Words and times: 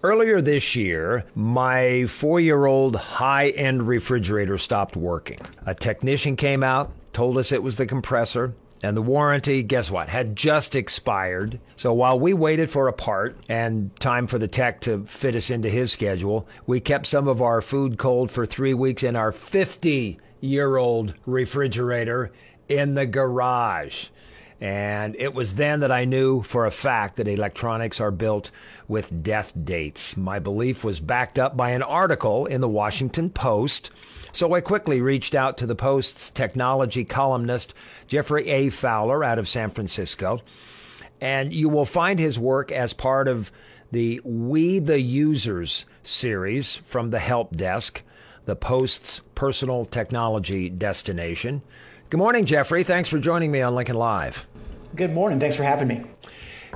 Earlier 0.00 0.40
this 0.40 0.76
year, 0.76 1.24
my 1.34 2.06
four 2.06 2.38
year 2.38 2.66
old 2.66 2.94
high 2.94 3.48
end 3.48 3.88
refrigerator 3.88 4.56
stopped 4.56 4.96
working. 4.96 5.40
A 5.66 5.74
technician 5.74 6.36
came 6.36 6.62
out, 6.62 6.92
told 7.12 7.36
us 7.36 7.50
it 7.50 7.64
was 7.64 7.76
the 7.76 7.86
compressor. 7.86 8.54
And 8.80 8.96
the 8.96 9.02
warranty, 9.02 9.64
guess 9.64 9.90
what, 9.90 10.08
had 10.08 10.36
just 10.36 10.76
expired. 10.76 11.58
So 11.74 11.92
while 11.92 12.16
we 12.16 12.32
waited 12.32 12.70
for 12.70 12.86
a 12.86 12.92
part 12.92 13.36
and 13.48 13.90
time 13.98 14.28
for 14.28 14.38
the 14.38 14.46
tech 14.46 14.80
to 14.82 15.04
fit 15.04 15.34
us 15.34 15.50
into 15.50 15.68
his 15.68 15.90
schedule, 15.90 16.46
we 16.64 16.78
kept 16.78 17.08
some 17.08 17.26
of 17.26 17.42
our 17.42 17.60
food 17.60 17.98
cold 17.98 18.30
for 18.30 18.46
three 18.46 18.74
weeks 18.74 19.02
in 19.02 19.16
our 19.16 19.32
50 19.32 20.20
year 20.40 20.76
old 20.76 21.14
refrigerator 21.26 22.30
in 22.68 22.94
the 22.94 23.06
garage. 23.06 24.10
And 24.60 25.14
it 25.16 25.34
was 25.34 25.54
then 25.54 25.80
that 25.80 25.92
I 25.92 26.04
knew 26.04 26.42
for 26.42 26.66
a 26.66 26.70
fact 26.70 27.16
that 27.16 27.28
electronics 27.28 28.00
are 28.00 28.10
built 28.10 28.50
with 28.88 29.22
death 29.22 29.52
dates. 29.64 30.16
My 30.16 30.40
belief 30.40 30.82
was 30.82 30.98
backed 30.98 31.38
up 31.38 31.56
by 31.56 31.70
an 31.70 31.82
article 31.82 32.46
in 32.46 32.60
the 32.60 32.68
Washington 32.68 33.30
Post. 33.30 33.92
So 34.32 34.54
I 34.54 34.60
quickly 34.60 35.00
reached 35.00 35.34
out 35.34 35.58
to 35.58 35.66
the 35.66 35.76
Post's 35.76 36.30
technology 36.30 37.04
columnist, 37.04 37.72
Geoffrey 38.08 38.48
A. 38.48 38.68
Fowler, 38.68 39.22
out 39.22 39.38
of 39.38 39.48
San 39.48 39.70
Francisco. 39.70 40.40
And 41.20 41.52
you 41.52 41.68
will 41.68 41.84
find 41.84 42.18
his 42.18 42.38
work 42.38 42.72
as 42.72 42.92
part 42.92 43.28
of 43.28 43.52
the 43.90 44.20
We 44.24 44.80
the 44.80 45.00
Users 45.00 45.86
series 46.02 46.76
from 46.76 47.10
the 47.10 47.18
Help 47.18 47.56
Desk, 47.56 48.02
the 48.44 48.56
Post's 48.56 49.22
personal 49.34 49.84
technology 49.84 50.68
destination. 50.68 51.62
Good 52.10 52.16
morning, 52.16 52.46
Geoffrey. 52.46 52.84
Thanks 52.84 53.10
for 53.10 53.18
joining 53.18 53.52
me 53.52 53.60
on 53.60 53.74
Lincoln 53.74 53.96
Live. 53.96 54.46
Good 54.96 55.12
morning. 55.12 55.38
Thanks 55.38 55.58
for 55.58 55.62
having 55.62 55.88
me. 55.88 56.04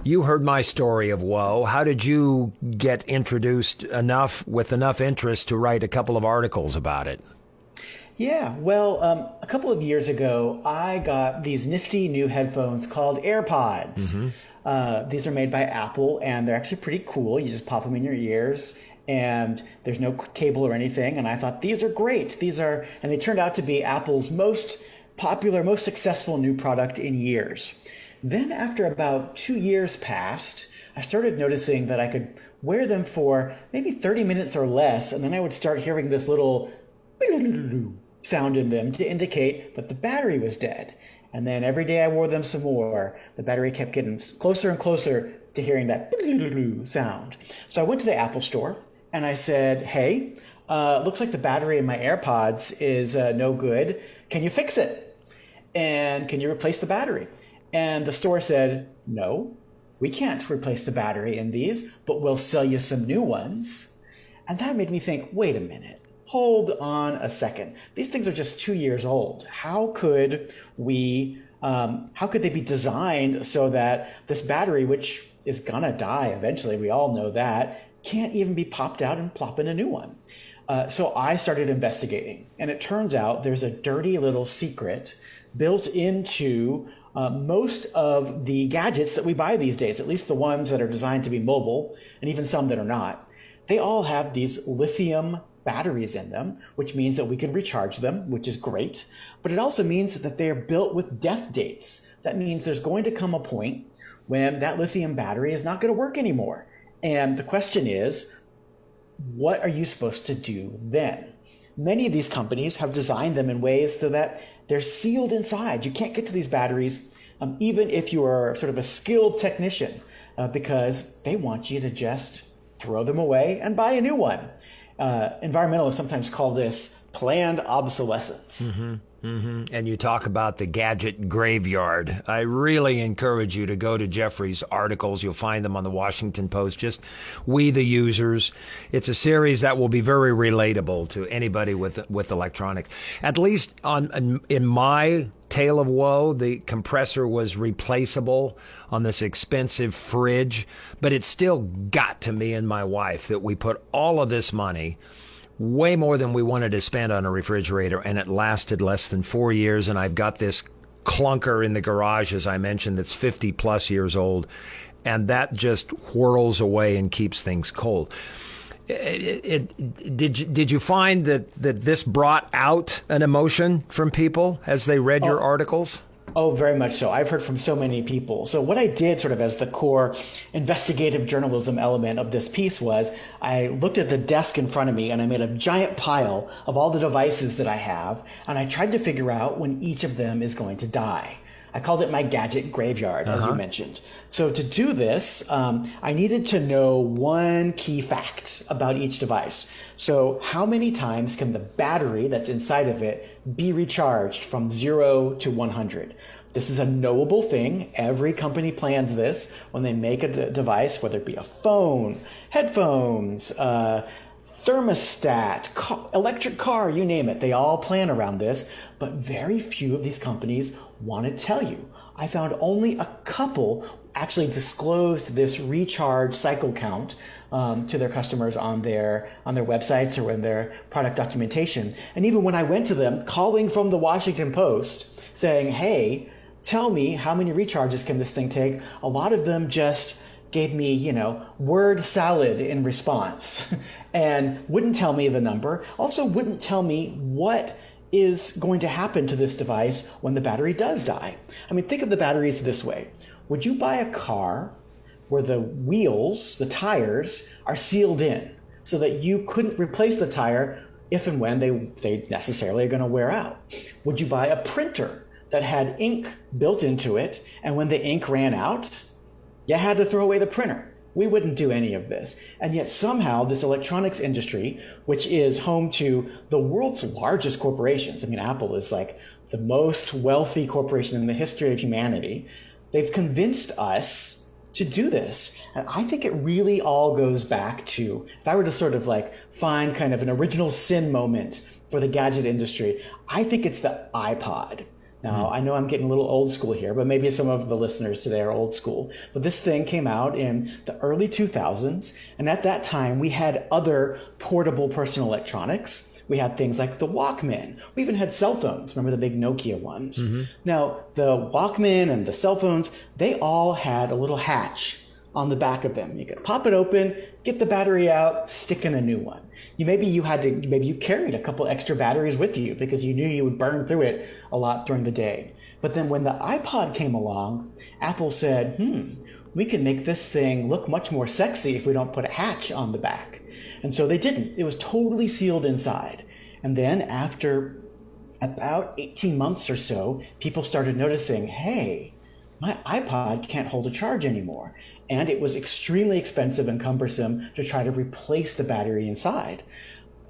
You 0.05 0.25
heard 0.25 0.45
my 0.45 0.61
story 0.61 1.09
of 1.09 1.23
woe. 1.23 1.65
How 1.65 1.85
did 1.85 2.05
you 2.05 2.53
get 2.77 3.03
introduced 3.05 3.83
enough 3.85 4.47
with 4.47 4.75
enough 4.75 5.01
interest 5.01 5.49
to 5.49 5.57
write 5.57 5.83
a 5.83 5.89
couple 5.89 6.19
of 6.19 6.25
articles 6.27 6.77
about 6.77 7.07
it? 7.07 7.25
Yeah, 8.19 8.55
well, 8.59 9.03
um, 9.03 9.27
a 9.41 9.47
couple 9.47 9.73
of 9.73 9.81
years 9.81 10.09
ago, 10.09 10.61
I 10.67 10.99
got 10.99 11.43
these 11.45 11.67
nifty 11.67 12.09
new 12.09 12.27
headphones 12.27 12.87
called 12.87 13.23
AirPods. 13.23 14.13
Mm-hmm. 14.13 14.29
Uh, 14.67 15.05
these 15.05 15.27
are 15.27 15.31
made 15.31 15.51
by 15.51 15.63
Apple, 15.63 16.21
and 16.23 16.47
they're 16.47 16.57
actually 16.57 16.83
pretty 16.83 17.03
cool. 17.09 17.41
You 17.41 17.49
just 17.49 17.65
pop 17.65 17.85
them 17.85 17.97
in 17.97 18.05
your 18.05 18.13
ears, 18.13 18.79
and 19.09 19.63
there's 19.85 19.99
no 19.99 20.13
cable 20.13 20.67
or 20.67 20.75
anything. 20.75 21.17
And 21.17 21.27
I 21.27 21.37
thought 21.37 21.63
these 21.63 21.83
are 21.83 21.89
great. 21.89 22.39
These 22.39 22.61
are, 22.61 22.85
and 23.03 23.11
they 23.11 23.17
turned 23.17 23.39
out 23.39 23.55
to 23.55 23.63
be 23.63 23.83
Apple's 23.83 24.31
most 24.31 24.83
popular, 25.17 25.63
most 25.63 25.85
successful 25.85 26.39
new 26.39 26.57
product 26.57 26.99
in 26.99 27.21
years. 27.21 27.75
Then, 28.23 28.53
after 28.53 28.87
about 28.87 29.37
two 29.37 29.57
years 29.57 29.97
passed, 29.97 30.69
I 30.97 31.01
started 31.01 31.39
noticing 31.39 31.87
that 31.89 32.01
I 32.01 32.09
could 32.09 32.39
wear 32.63 32.87
them 32.87 33.05
for 33.05 33.55
maybe 33.73 33.91
30 33.91 34.25
minutes 34.25 34.55
or 34.55 34.67
less, 34.67 35.13
and 35.13 35.25
then 35.25 35.35
I 35.35 35.41
would 35.41 35.53
start 35.53 35.81
hearing 35.81 36.09
this 36.09 36.29
little 36.29 36.73
sound 38.21 38.57
in 38.57 38.69
them 38.69 38.93
to 38.93 39.09
indicate 39.09 39.75
that 39.75 39.89
the 39.89 39.95
battery 39.95 40.39
was 40.39 40.57
dead. 40.57 40.95
And 41.33 41.47
then 41.47 41.65
every 41.65 41.85
day 41.85 42.03
I 42.03 42.09
wore 42.09 42.29
them 42.29 42.43
some 42.43 42.63
more, 42.63 43.19
the 43.37 43.43
battery 43.43 43.71
kept 43.71 43.93
getting 43.93 44.19
closer 44.39 44.71
and 44.71 44.79
closer 44.79 45.33
to 45.55 45.63
hearing 45.63 45.87
that 45.89 46.13
sound. 46.87 47.37
So 47.69 47.81
I 47.81 47.85
went 47.85 48.01
to 48.01 48.07
the 48.07 48.15
Apple 48.15 48.41
store 48.41 48.77
and 49.13 49.25
I 49.25 49.35
said, 49.35 49.83
Hey, 49.83 50.35
uh, 50.69 51.03
looks 51.05 51.21
like 51.21 51.33
the 51.33 51.39
battery 51.39 51.79
in 51.79 51.87
my 51.87 51.99
AirPods 51.99 52.81
is 52.81 53.17
uh, 53.17 53.33
no 53.33 53.53
good. 53.53 54.01
Can 54.33 54.43
you 54.43 54.49
fix 54.49 54.79
it? 54.79 55.15
And 55.75 56.27
can 56.27 56.41
you 56.41 56.51
replace 56.51 56.79
the 56.79 56.87
battery? 56.87 57.29
And 57.75 58.07
the 58.07 58.13
store 58.13 58.41
said, 58.41 58.89
No, 59.07 59.55
we 60.01 60.09
can't 60.09 60.49
replace 60.49 60.85
the 60.85 60.91
battery 60.91 61.37
in 61.37 61.51
these, 61.51 61.93
but 62.07 62.23
we'll 62.23 62.39
sell 62.39 62.65
you 62.65 62.79
some 62.79 63.05
new 63.05 63.21
ones. 63.21 63.99
And 64.49 64.59
that 64.59 64.75
made 64.75 64.91
me 64.91 65.01
think, 65.01 65.29
wait 65.33 65.55
a 65.55 65.61
minute 65.61 66.03
hold 66.33 66.71
on 66.81 67.13
a 67.17 67.29
second. 67.29 67.77
These 67.95 68.09
things 68.09 68.27
are 68.27 68.33
just 68.33 68.59
two 68.59 68.73
years 68.73 69.05
old. 69.05 69.47
How 69.49 69.89
could 69.89 70.51
we, 70.79 71.43
um, 71.63 72.09
how 72.15 72.27
could 72.27 72.41
they 72.41 72.49
be 72.49 72.63
designed 72.63 73.47
so 73.47 73.69
that 73.69 74.09
this 74.29 74.41
battery, 74.41 74.87
which 74.87 75.29
is 75.45 75.61
gonna 75.61 75.93
die 75.93 76.29
eventually, 76.29 76.79
we 76.79 76.89
all 76.89 77.15
know 77.15 77.31
that, 77.33 77.83
can't 78.03 78.33
even 78.33 78.55
be 78.55 78.65
popped 78.65 79.03
out 79.03 79.19
and 79.19 79.35
plop 79.35 79.61
in 79.61 79.69
a 79.69 79.75
new 79.75 79.89
one? 79.89 80.17
Uh, 80.73 80.89
so 80.89 81.15
I 81.15 81.37
started 81.37 81.69
investigating, 81.69 82.47
and 82.59 82.71
it 82.71 82.81
turns 82.81 83.15
out 83.15 83.43
there's 83.43 83.63
a 83.63 83.71
dirty 83.71 84.17
little 84.17 84.47
secret 84.47 85.17
built 85.55 85.87
into 85.87 86.89
uh, 87.15 87.29
most 87.29 87.85
of 87.95 88.47
the 88.47 88.69
gadgets 88.69 89.15
that 89.15 89.25
we 89.27 89.35
buy 89.35 89.59
these 89.59 89.77
days, 89.77 90.01
at 90.01 90.09
least 90.09 90.29
the 90.29 90.35
ones 90.35 90.71
that 90.71 90.81
are 90.81 90.89
designed 90.89 91.25
to 91.25 91.31
be 91.31 91.39
mobile, 91.39 91.95
and 92.23 92.31
even 92.31 92.47
some 92.47 92.69
that 92.69 92.79
are 92.79 92.87
not. 92.87 93.29
They 93.67 93.81
all 93.81 94.03
have 94.05 94.33
these 94.33 94.67
lithium 94.67 95.41
batteries 95.65 96.17
in 96.17 96.31
them, 96.31 96.57
which 96.77 96.95
means 96.95 97.19
that 97.19 97.27
we 97.27 97.37
can 97.37 97.53
recharge 97.53 97.99
them, 97.99 98.31
which 98.31 98.49
is 98.49 98.57
great. 98.57 99.05
But 99.43 99.53
it 99.53 99.59
also 99.59 99.85
means 99.85 100.15
that 100.23 100.39
they 100.39 100.49
are 100.49 100.55
built 100.55 100.95
with 100.95 101.21
death 101.21 101.53
dates. 101.53 102.15
That 102.23 102.39
means 102.39 102.65
there's 102.65 102.81
going 102.81 103.05
to 103.05 103.11
come 103.11 103.35
a 103.35 103.41
point 103.41 103.85
when 104.27 104.61
that 104.61 104.79
lithium 104.79 105.17
battery 105.17 105.53
is 105.53 105.65
not 105.65 105.83
going 105.83 105.93
to 105.93 105.99
work 106.01 106.17
anymore. 106.17 106.67
And 107.03 107.37
the 107.37 107.43
question 107.43 107.87
is, 107.87 108.35
what 109.35 109.61
are 109.61 109.69
you 109.69 109.85
supposed 109.85 110.27
to 110.27 110.35
do 110.35 110.79
then? 110.83 111.33
Many 111.77 112.07
of 112.07 112.13
these 112.13 112.29
companies 112.29 112.77
have 112.77 112.93
designed 112.93 113.35
them 113.35 113.49
in 113.49 113.61
ways 113.61 113.99
so 113.99 114.09
that 114.11 114.43
they're 114.69 114.81
sealed 114.81 115.33
inside. 115.33 115.85
You 115.85 115.91
can't 115.91 116.15
get 116.15 116.27
to 116.27 116.33
these 116.33 116.49
batteries 116.49 117.13
um, 117.41 117.57
even 117.59 117.91
if 117.91 118.13
you 118.13 118.25
are 118.25 118.55
sort 118.55 118.71
of 118.71 118.79
a 118.79 118.83
skilled 118.83 119.39
technician 119.39 120.01
uh, 120.39 120.47
because 120.49 121.21
they 121.23 121.35
want 121.35 121.71
you 121.71 121.81
to 121.81 121.91
just 121.91 122.45
throw 122.79 123.03
them 123.03 123.19
away 123.19 123.61
and 123.61 123.77
buy 123.77 123.93
a 123.93 124.01
new 124.01 124.15
one 124.15 124.49
uh, 124.99 125.31
environmentalists 125.43 125.95
sometimes 125.95 126.31
call 126.31 126.55
this 126.55 127.09
planned 127.13 127.61
obsolescence. 127.61 128.69
Mm-hmm. 128.69 128.95
Mm-hmm. 129.23 129.73
And 129.73 129.87
you 129.87 129.97
talk 129.97 130.27
about 130.27 130.59
the 130.59 130.67
gadget 130.67 131.29
graveyard. 131.29 132.23
I 132.27 132.41
really 132.41 133.01
encourage 133.01 133.57
you 133.57 133.67
to 133.67 133.77
go 133.77 133.97
to 133.97 134.09
Geoffrey's 134.09 134.65
articles. 134.65 135.23
You'll 135.23 135.33
find 135.33 135.65
them 135.65 135.77
on 135.77 135.85
the 135.85 135.91
Washington 135.91 136.49
Post. 136.49 136.79
Just 136.79 137.01
We 137.47 137.71
the 137.71 137.85
Users. 137.85 138.53
It's 138.91 139.09
a 139.09 139.15
series 139.15 139.61
that 139.61 139.79
will 139.79 139.89
be 139.89 140.01
very 140.01 140.33
relatable 140.33 141.09
to 141.11 141.27
anybody 141.29 141.75
with 141.75 142.11
with 142.11 142.33
electronics. 142.33 142.89
At 143.23 143.39
least 143.39 143.75
on 143.85 144.41
in 144.49 144.67
my 144.67 145.29
tale 145.49 145.79
of 145.79 145.87
woe, 145.87 146.33
the 146.33 146.59
compressor 146.61 147.29
was 147.29 147.57
replaceable 147.57 148.59
on 148.91 149.03
this 149.05 149.23
expensive 149.23 149.95
fridge, 149.95 150.67
but 151.01 151.13
it 151.13 151.23
still 151.23 151.61
got 151.61 152.23
to 152.23 152.33
me 152.33 152.55
and 152.55 152.67
my 152.67 152.83
wife 152.83 153.29
that 153.29 153.43
we 153.43 153.55
put 153.55 153.83
all 153.93 154.21
of 154.21 154.31
this 154.31 154.53
money 154.53 154.99
way 155.63 155.95
more 155.95 156.19
than 156.19 156.33
we 156.33 156.43
wanted 156.43 156.73
to 156.73 156.81
spend 156.81 157.13
on 157.13 157.25
a 157.25 157.31
refrigerator, 157.31 158.01
and 158.01 158.19
it 158.19 158.27
lasted 158.27 158.83
less 158.83 159.09
than 159.09 159.23
four 159.23 159.53
years. 159.53 159.89
And 159.89 159.97
I've 159.97 160.15
got 160.15 160.39
this 160.39 160.65
clunker 161.05 161.65
in 161.65 161.73
the 161.73 161.81
garage, 161.81 162.35
as 162.35 162.49
I 162.49 162.59
mentioned, 162.59 162.99
that's 162.99 163.15
50 163.15 163.53
plus 163.53 163.89
years 163.89 164.17
old, 164.17 164.49
and 165.05 165.29
that 165.29 165.55
just 165.55 165.91
whirls 165.91 166.61
away 166.61 166.97
and 166.97 167.11
keeps 167.11 167.43
things 167.43 167.71
cold. 167.71 168.13
It, 168.89 169.45
it, 169.45 170.17
did 170.17 170.41
you, 170.41 170.47
did 170.47 170.71
you 170.73 170.81
find 170.81 171.25
that, 171.27 171.51
that 171.53 171.83
this 171.83 172.03
brought 172.03 172.51
out 172.53 173.03
an 173.09 173.23
emotion 173.23 173.85
from 173.89 174.11
people 174.11 174.61
as 174.67 174.87
they 174.87 174.99
read 174.99 175.23
oh, 175.23 175.27
your 175.27 175.41
articles? 175.41 176.03
Oh, 176.35 176.53
very 176.53 176.79
much 176.79 176.95
so. 176.95 177.11
I've 177.11 177.29
heard 177.29 177.43
from 177.43 177.59
so 177.59 177.77
many 177.77 178.03
people. 178.03 178.47
So, 178.47 178.63
what 178.63 178.79
I 178.79 178.87
did, 178.87 179.21
sort 179.21 179.33
of 179.33 179.41
as 179.43 179.57
the 179.57 179.67
core 179.67 180.15
investigative 180.55 181.27
journalism 181.27 181.79
element 181.79 182.19
of 182.19 182.31
this 182.31 182.49
piece, 182.49 182.81
was 182.81 183.13
I 183.43 183.69
looked 183.69 183.99
at 183.99 184.09
the 184.09 184.17
desk 184.17 184.57
in 184.57 184.67
front 184.67 184.89
of 184.89 184.97
me 184.97 185.11
and 185.11 185.21
I 185.21 185.27
made 185.27 185.43
a 185.43 185.49
giant 185.49 185.99
pile 185.99 186.49
of 186.67 186.79
all 186.79 186.91
the 186.91 187.01
devices 187.01 187.59
that 187.59 187.67
I 187.67 187.77
have, 187.77 188.25
and 188.47 188.59
I 188.59 188.65
tried 188.65 188.93
to 188.93 188.99
figure 188.99 189.31
out 189.31 189.59
when 189.59 189.83
each 189.83 190.05
of 190.05 190.17
them 190.17 190.43
is 190.43 190.55
going 190.55 190.79
to 190.79 190.87
die. 190.87 191.37
I 191.75 191.81
called 191.81 192.03
it 192.03 192.11
my 192.11 192.23
gadget 192.23 192.71
graveyard, 192.71 193.27
uh-huh. 193.27 193.37
as 193.37 193.45
you 193.45 193.51
uh-huh. 193.51 193.59
mentioned. 193.59 194.01
So 194.31 194.51
to 194.51 194.63
do 194.63 194.93
this, 194.93 195.49
um, 195.51 195.91
I 196.03 196.13
needed 196.13 196.47
to 196.47 196.61
know 196.61 196.99
one 196.99 197.73
key 197.73 198.01
fact 198.01 198.63
about 198.69 198.97
each 198.97 199.19
device. 199.19 199.71
So 199.97 200.41
how 200.43 200.67
many 200.67 200.93
times 200.93 201.37
can 201.37 201.53
the 201.53 201.59
battery 201.59 202.29
that's 202.29 202.49
inside 202.49 202.89
of 202.89 203.03
it 203.03 203.29
be 203.57 203.73
recharged 203.73 204.45
from 204.45 204.71
zero 204.71 205.35
to 205.35 205.51
100? 205.51 206.15
This 206.53 206.69
is 206.69 206.79
a 206.79 206.85
knowable 206.85 207.43
thing. 207.43 207.91
Every 207.95 208.33
company 208.33 208.73
plans 208.73 209.15
this 209.15 209.55
when 209.71 209.83
they 209.83 209.95
make 209.95 210.23
a 210.23 210.29
d- 210.29 210.51
device, 210.51 211.03
whether 211.03 211.19
it 211.19 211.25
be 211.25 211.37
a 211.37 211.45
phone, 211.45 212.21
headphones, 212.51 213.53
uh, 213.53 214.07
thermostat, 214.65 215.75
car, 215.75 216.09
electric 216.15 216.57
car, 216.57 216.89
you 216.89 217.05
name 217.05 217.29
it. 217.29 217.41
They 217.41 217.53
all 217.53 217.79
plan 217.79 218.11
around 218.11 218.39
this, 218.39 218.71
but 218.99 219.13
very 219.15 219.59
few 219.59 219.95
of 219.95 220.05
these 220.05 220.19
companies 220.19 220.77
want 221.01 221.27
to 221.27 221.37
tell 221.37 221.63
you. 221.63 221.89
I 222.15 222.29
found 222.29 222.55
only 222.61 222.99
a 222.99 223.07
couple 223.25 223.85
actually 224.15 224.47
disclosed 224.47 225.35
this 225.35 225.59
recharge 225.59 226.35
cycle 226.35 226.73
count 226.73 227.17
um, 227.51 227.87
to 227.87 227.99
their 227.99 228.09
customers 228.09 228.57
on 228.57 228.83
their 228.83 229.29
on 229.47 229.55
their 229.55 229.65
websites 229.65 230.23
or 230.23 230.31
in 230.31 230.43
their 230.43 230.73
product 230.91 231.17
documentation. 231.17 231.95
And 232.15 232.25
even 232.27 232.43
when 232.43 232.55
I 232.55 232.63
went 232.63 232.87
to 232.89 232.95
them, 232.95 233.25
calling 233.25 233.69
from 233.69 233.91
the 233.91 233.99
Washington 233.99 234.53
Post, 234.53 235.07
saying, 235.35 235.73
"Hey, 235.73 236.29
tell 236.63 236.91
me 236.91 237.15
how 237.15 237.35
many 237.35 237.51
recharges 237.53 238.07
can 238.07 238.19
this 238.19 238.31
thing 238.31 238.49
take?" 238.49 238.81
A 239.03 239.09
lot 239.09 239.33
of 239.33 239.45
them 239.45 239.69
just 239.69 240.17
gave 240.53 240.75
me, 240.75 240.93
you 240.93 241.13
know, 241.13 241.43
word 241.59 242.05
salad 242.05 242.61
in 242.61 242.85
response 242.85 243.75
and 244.15 244.69
wouldn't 244.69 244.97
tell 244.97 245.13
me 245.13 245.29
the 245.29 245.41
number. 245.41 245.85
Also, 245.99 246.25
wouldn't 246.25 246.61
tell 246.61 246.83
me 246.83 247.17
what 247.19 247.79
is 248.13 248.53
going 248.53 248.81
to 248.81 248.89
happen 248.89 249.27
to 249.27 249.37
this 249.37 249.57
device 249.57 250.07
when 250.21 250.35
the 250.35 250.41
battery 250.41 250.75
does 250.75 251.03
die. 251.03 251.37
I 251.71 251.75
mean, 251.75 251.87
think 251.87 252.03
of 252.03 252.11
the 252.11 252.17
batteries 252.17 252.63
this 252.63 252.85
way 252.85 253.09
Would 253.49 253.65
you 253.65 253.75
buy 253.75 253.97
a 253.97 254.13
car 254.13 254.73
where 255.29 255.43
the 255.43 255.61
wheels, 255.61 256.59
the 256.59 256.67
tires, 256.67 257.49
are 257.67 257.77
sealed 257.77 258.21
in 258.21 258.55
so 258.85 258.99
that 258.99 259.23
you 259.23 259.45
couldn't 259.49 259.79
replace 259.79 260.19
the 260.19 260.31
tire 260.31 260.85
if 261.11 261.27
and 261.27 261.41
when 261.41 261.59
they, 261.59 261.71
they 261.71 262.27
necessarily 262.31 262.85
are 262.85 262.89
going 262.89 263.01
to 263.01 263.07
wear 263.07 263.31
out? 263.31 263.59
Would 264.05 264.21
you 264.21 264.27
buy 264.27 264.49
a 264.49 264.63
printer 264.63 265.27
that 265.51 265.63
had 265.63 265.97
ink 265.99 266.29
built 266.59 266.83
into 266.83 267.17
it 267.17 267.45
and 267.63 267.77
when 267.77 267.89
the 267.89 268.03
ink 268.03 268.29
ran 268.29 268.53
out, 268.53 269.05
you 269.67 269.77
had 269.77 269.97
to 269.97 270.05
throw 270.05 270.25
away 270.25 270.39
the 270.39 270.47
printer? 270.47 270.92
We 271.15 271.27
wouldn't 271.27 271.57
do 271.57 271.71
any 271.71 271.95
of 271.95 272.09
this. 272.09 272.41
And 272.61 272.75
yet, 272.75 272.89
somehow, 272.89 273.45
this 273.45 273.63
electronics 273.63 274.21
industry, 274.21 274.81
which 275.07 275.27
is 275.27 275.59
home 275.59 275.91
to 275.91 276.31
the 276.49 276.59
world's 276.59 277.05
largest 277.05 277.61
corporations, 277.61 278.25
I 278.25 278.29
mean, 278.29 278.39
Apple 278.39 278.75
is 278.77 278.91
like 278.93 279.19
the 279.51 279.59
most 279.59 280.15
wealthy 280.15 280.67
corporation 280.67 281.17
in 281.17 281.27
the 281.27 281.35
history 281.35 281.73
of 281.73 281.79
humanity, 281.79 282.49
they've 282.93 283.13
convinced 283.13 283.73
us 283.79 284.51
to 284.73 284.85
do 284.85 285.11
this. 285.11 285.55
And 285.75 285.87
I 285.89 286.05
think 286.05 286.25
it 286.25 286.31
really 286.31 286.81
all 286.81 287.17
goes 287.17 287.45
back 287.45 287.85
to, 287.87 288.27
if 288.41 288.49
I 288.49 288.57
were 288.57 288.65
to 288.65 288.73
sort 288.73 288.95
of 288.95 289.07
like 289.07 289.35
find 289.51 289.95
kind 289.95 290.15
of 290.15 290.23
an 290.23 290.31
original 290.31 290.71
sin 290.71 291.13
moment 291.13 291.67
for 291.91 292.01
the 292.01 292.09
gadget 292.09 292.47
industry, 292.47 293.03
I 293.29 293.45
think 293.45 293.67
it's 293.67 293.81
the 293.81 294.09
iPod. 294.15 294.87
Now, 295.23 295.47
mm. 295.47 295.53
I 295.53 295.61
know 295.61 295.75
I'm 295.75 295.87
getting 295.87 296.07
a 296.07 296.09
little 296.09 296.27
old 296.27 296.51
school 296.51 296.73
here, 296.73 296.95
but 296.95 297.07
maybe 297.07 297.31
some 297.31 297.49
of 297.49 297.69
the 297.69 297.77
listeners 297.77 298.21
today 298.21 298.41
are 298.41 298.51
old 298.51 298.75
school. 298.75 299.11
But 299.33 299.43
this 299.43 299.61
thing 299.61 299.85
came 299.85 300.07
out 300.07 300.37
in 300.37 300.73
the 300.85 300.99
early 301.01 301.29
2000s, 301.29 302.15
and 302.39 302.49
at 302.49 302.63
that 302.63 302.83
time 302.83 303.19
we 303.19 303.31
had 303.31 303.67
other 303.71 304.21
portable 304.39 304.89
personal 304.89 305.29
electronics. 305.29 306.09
We 306.29 306.39
had 306.39 306.57
things 306.57 306.79
like 306.79 306.99
the 306.99 307.09
Walkman. 307.09 307.79
We 307.95 308.03
even 308.03 308.15
had 308.15 308.33
cell 308.33 308.57
phones. 308.57 308.97
Remember 308.97 309.11
the 309.11 309.21
big 309.21 309.39
Nokia 309.39 309.79
ones? 309.79 310.19
Mm-hmm. 310.19 310.43
Now, 310.65 311.01
the 311.15 311.37
Walkman 311.53 312.11
and 312.11 312.25
the 312.25 312.33
cell 312.33 312.57
phones, 312.57 312.91
they 313.17 313.39
all 313.39 313.75
had 313.75 314.11
a 314.11 314.15
little 314.15 314.37
hatch 314.37 315.05
on 315.35 315.49
the 315.49 315.57
back 315.57 315.85
of 315.85 315.95
them. 315.95 316.19
You 316.19 316.27
could 316.27 316.45
pop 316.45 316.67
it 316.67 316.75
open, 316.75 317.17
get 317.45 317.59
the 317.59 317.67
battery 317.67 318.11
out, 318.11 318.49
stick 318.49 318.85
in 318.85 318.95
a 318.95 319.01
new 319.01 319.19
one. 319.19 319.43
You 319.77 319.87
maybe 319.87 320.07
you 320.07 320.23
had 320.23 320.43
to 320.43 320.51
maybe 320.51 320.87
you 320.87 320.95
carried 320.95 321.35
a 321.35 321.43
couple 321.43 321.67
extra 321.67 321.97
batteries 321.97 322.37
with 322.37 322.57
you 322.57 322.75
because 322.75 323.05
you 323.05 323.15
knew 323.15 323.27
you 323.29 323.45
would 323.45 323.59
burn 323.59 323.87
through 323.87 324.03
it 324.03 324.29
a 324.51 324.57
lot 324.57 324.87
during 324.87 325.05
the 325.05 325.11
day. 325.11 325.53
But 325.81 325.95
then 325.95 326.09
when 326.09 326.25
the 326.25 326.31
iPod 326.31 326.95
came 326.95 327.15
along, 327.15 327.73
Apple 328.01 328.31
said, 328.31 328.77
"Hmm, 328.77 329.15
we 329.55 329.65
can 329.65 329.83
make 329.83 330.05
this 330.05 330.29
thing 330.29 330.69
look 330.69 330.89
much 330.89 331.11
more 331.11 331.27
sexy 331.27 331.75
if 331.75 331.87
we 331.87 331.93
don't 331.93 332.13
put 332.13 332.25
a 332.25 332.33
hatch 332.33 332.71
on 332.71 332.93
the 332.93 332.99
back." 332.99 333.43
And 333.83 333.93
so 333.93 334.07
they 334.07 334.19
didn't. 334.19 334.57
It 334.57 334.65
was 334.65 334.77
totally 334.79 335.29
sealed 335.29 335.67
inside. 335.67 336.25
And 336.63 336.77
then 336.77 337.03
after 337.03 337.77
about 338.41 338.95
18 338.99 339.37
months 339.37 339.69
or 339.71 339.77
so, 339.77 340.21
people 340.39 340.63
started 340.63 340.97
noticing, 340.97 341.49
"Hey, 341.49 342.15
my 342.63 342.79
iPod 342.87 343.49
can't 343.49 343.67
hold 343.67 343.89
a 343.89 343.91
charge 343.91 344.25
anymore 344.25 344.73
and 345.11 345.29
it 345.29 345.41
was 345.41 345.57
extremely 345.57 346.17
expensive 346.17 346.69
and 346.69 346.81
cumbersome 346.81 347.51
to 347.57 347.65
try 347.65 347.83
to 347.83 347.91
replace 347.91 348.55
the 348.55 348.63
battery 348.63 349.09
inside. 349.09 349.65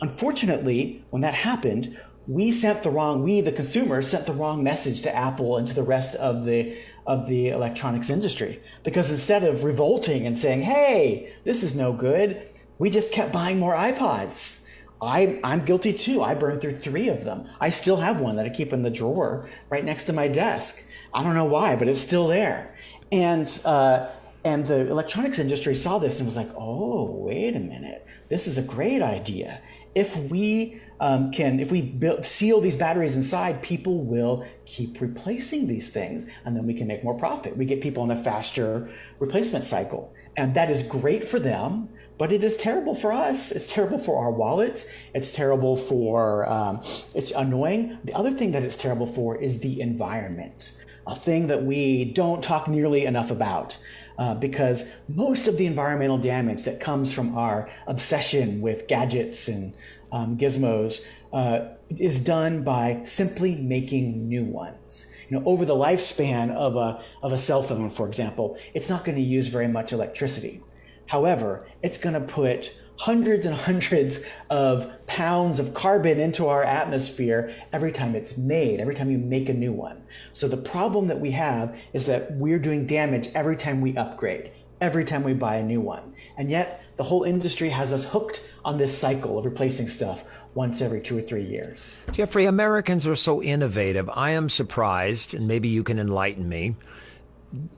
Unfortunately, 0.00 1.04
when 1.10 1.20
that 1.20 1.34
happened, 1.34 1.94
we 2.26 2.50
sent 2.50 2.82
the 2.82 2.88
wrong 2.88 3.22
we 3.22 3.42
the 3.42 3.52
consumer 3.52 4.00
sent 4.00 4.24
the 4.24 4.32
wrong 4.32 4.62
message 4.62 5.02
to 5.02 5.14
Apple 5.14 5.58
and 5.58 5.68
to 5.68 5.74
the 5.74 5.82
rest 5.82 6.14
of 6.14 6.46
the 6.46 6.74
of 7.06 7.28
the 7.28 7.50
electronics 7.50 8.08
industry 8.08 8.62
because 8.82 9.10
instead 9.10 9.44
of 9.44 9.64
revolting 9.64 10.26
and 10.26 10.38
saying, 10.38 10.62
"Hey, 10.62 11.34
this 11.44 11.62
is 11.62 11.76
no 11.76 11.92
good," 11.92 12.40
we 12.78 12.88
just 12.88 13.12
kept 13.12 13.32
buying 13.32 13.58
more 13.58 13.74
iPods. 13.74 14.66
I, 15.02 15.40
I'm 15.42 15.64
guilty 15.64 15.92
too. 15.92 16.22
I 16.22 16.34
burned 16.34 16.60
through 16.60 16.78
three 16.78 17.08
of 17.08 17.24
them. 17.24 17.48
I 17.60 17.70
still 17.70 17.96
have 17.96 18.20
one 18.20 18.36
that 18.36 18.46
I 18.46 18.50
keep 18.50 18.72
in 18.72 18.82
the 18.82 18.90
drawer 18.90 19.48
right 19.68 19.84
next 19.84 20.04
to 20.04 20.12
my 20.12 20.28
desk. 20.28 20.88
I 21.14 21.22
don't 21.22 21.34
know 21.34 21.44
why, 21.44 21.76
but 21.76 21.88
it's 21.88 22.00
still 22.00 22.26
there. 22.26 22.74
And 23.10 23.60
uh, 23.64 24.10
and 24.44 24.66
the 24.66 24.88
electronics 24.88 25.38
industry 25.38 25.74
saw 25.74 25.98
this 25.98 26.18
and 26.18 26.26
was 26.26 26.36
like, 26.36 26.50
oh, 26.56 27.04
wait 27.04 27.54
a 27.54 27.60
minute, 27.60 28.06
this 28.28 28.48
is 28.48 28.58
a 28.58 28.62
great 28.62 29.00
idea. 29.00 29.60
If 29.94 30.16
we 30.16 30.80
um, 31.00 31.30
can, 31.30 31.60
if 31.60 31.70
we 31.70 31.82
build, 31.82 32.24
seal 32.24 32.60
these 32.60 32.76
batteries 32.76 33.16
inside, 33.16 33.62
people 33.62 33.98
will 33.98 34.46
keep 34.64 35.00
replacing 35.00 35.66
these 35.66 35.90
things, 35.90 36.26
and 36.44 36.56
then 36.56 36.66
we 36.66 36.74
can 36.74 36.86
make 36.86 37.04
more 37.04 37.18
profit. 37.18 37.56
We 37.56 37.66
get 37.66 37.80
people 37.80 38.02
in 38.04 38.10
a 38.10 38.16
faster 38.16 38.88
replacement 39.18 39.64
cycle, 39.64 40.14
and 40.36 40.54
that 40.54 40.70
is 40.70 40.82
great 40.82 41.24
for 41.24 41.38
them. 41.38 41.88
But 42.18 42.30
it 42.30 42.44
is 42.44 42.56
terrible 42.56 42.94
for 42.94 43.12
us. 43.12 43.50
It's 43.50 43.66
terrible 43.70 43.98
for 43.98 44.22
our 44.22 44.30
wallets. 44.30 44.86
It's 45.12 45.32
terrible 45.32 45.76
for. 45.76 46.48
Um, 46.48 46.80
it's 47.14 47.32
annoying. 47.32 47.98
The 48.04 48.14
other 48.14 48.30
thing 48.30 48.52
that 48.52 48.62
it's 48.62 48.76
terrible 48.76 49.06
for 49.06 49.36
is 49.36 49.58
the 49.60 49.80
environment, 49.80 50.72
a 51.06 51.16
thing 51.16 51.46
that 51.48 51.64
we 51.64 52.04
don't 52.06 52.42
talk 52.42 52.68
nearly 52.68 53.04
enough 53.06 53.30
about 53.30 53.76
uh, 54.18 54.34
because 54.34 54.86
most 55.08 55.48
of 55.48 55.56
the 55.56 55.66
environmental 55.66 56.18
damage 56.18 56.64
that 56.64 56.80
comes 56.80 57.12
from 57.12 57.36
our 57.36 57.68
obsession 57.86 58.60
with 58.60 58.86
gadgets 58.86 59.48
and 59.48 59.74
um, 60.12 60.36
gizmos 60.36 61.04
uh, 61.32 61.68
is 61.98 62.20
done 62.20 62.62
by 62.62 63.00
simply 63.04 63.56
making 63.56 64.28
new 64.28 64.44
ones. 64.44 65.12
You 65.28 65.38
know, 65.38 65.46
over 65.46 65.64
the 65.64 65.74
lifespan 65.74 66.50
of 66.52 66.76
a, 66.76 67.02
of 67.22 67.32
a 67.32 67.38
cell 67.38 67.62
phone, 67.62 67.90
for 67.90 68.06
example, 68.06 68.58
it's 68.74 68.88
not 68.88 69.04
going 69.04 69.16
to 69.16 69.22
use 69.22 69.48
very 69.48 69.68
much 69.68 69.92
electricity. 69.92 70.62
However, 71.06 71.66
it's 71.82 71.98
going 71.98 72.14
to 72.14 72.20
put 72.20 72.72
hundreds 72.96 73.46
and 73.46 73.54
hundreds 73.54 74.20
of 74.50 74.90
pounds 75.06 75.58
of 75.58 75.74
carbon 75.74 76.20
into 76.20 76.46
our 76.46 76.62
atmosphere 76.62 77.54
every 77.72 77.90
time 77.90 78.14
it's 78.14 78.38
made, 78.38 78.80
every 78.80 78.94
time 78.94 79.10
you 79.10 79.18
make 79.18 79.48
a 79.48 79.54
new 79.54 79.72
one. 79.72 80.02
So 80.32 80.46
the 80.48 80.56
problem 80.56 81.08
that 81.08 81.20
we 81.20 81.30
have 81.32 81.76
is 81.92 82.06
that 82.06 82.32
we're 82.32 82.58
doing 82.58 82.86
damage 82.86 83.28
every 83.34 83.56
time 83.56 83.80
we 83.80 83.96
upgrade, 83.96 84.52
every 84.80 85.04
time 85.04 85.24
we 85.24 85.32
buy 85.32 85.56
a 85.56 85.62
new 85.62 85.80
one. 85.80 86.14
And 86.36 86.50
yet 86.50 86.84
the 86.96 87.02
whole 87.02 87.24
industry 87.24 87.70
has 87.70 87.92
us 87.92 88.10
hooked 88.10 88.48
on 88.64 88.78
this 88.78 88.96
cycle 88.96 89.38
of 89.38 89.44
replacing 89.44 89.88
stuff 89.88 90.24
once 90.54 90.80
every 90.80 91.00
two 91.00 91.18
or 91.18 91.22
three 91.22 91.44
years. 91.44 91.96
Geoffrey, 92.12 92.44
Americans 92.44 93.06
are 93.06 93.16
so 93.16 93.42
innovative. 93.42 94.08
I 94.10 94.30
am 94.30 94.48
surprised, 94.48 95.34
and 95.34 95.48
maybe 95.48 95.68
you 95.68 95.82
can 95.82 95.98
enlighten 95.98 96.48
me, 96.48 96.76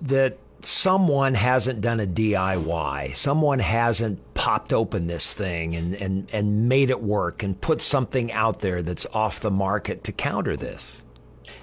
that 0.03 0.39
someone 0.67 1.35
hasn't 1.35 1.81
done 1.81 2.01
a 2.01 2.07
DIY. 2.07 3.17
Someone 3.17 3.59
hasn't 3.59 4.35
popped 4.35 4.73
open 4.73 5.07
this 5.07 5.33
thing 5.33 5.75
and, 5.75 5.95
and, 5.95 6.29
and 6.33 6.69
made 6.69 6.91
it 6.91 7.03
work 7.03 7.43
and 7.43 7.61
put 7.61 7.83
something 7.83 8.33
out 8.33 8.61
there 8.61 8.83
that's 8.83 9.07
off 9.13 9.41
the 9.41 9.51
market 9.51 10.05
to 10.05 10.13
counter 10.13 10.57
this. 10.57 11.03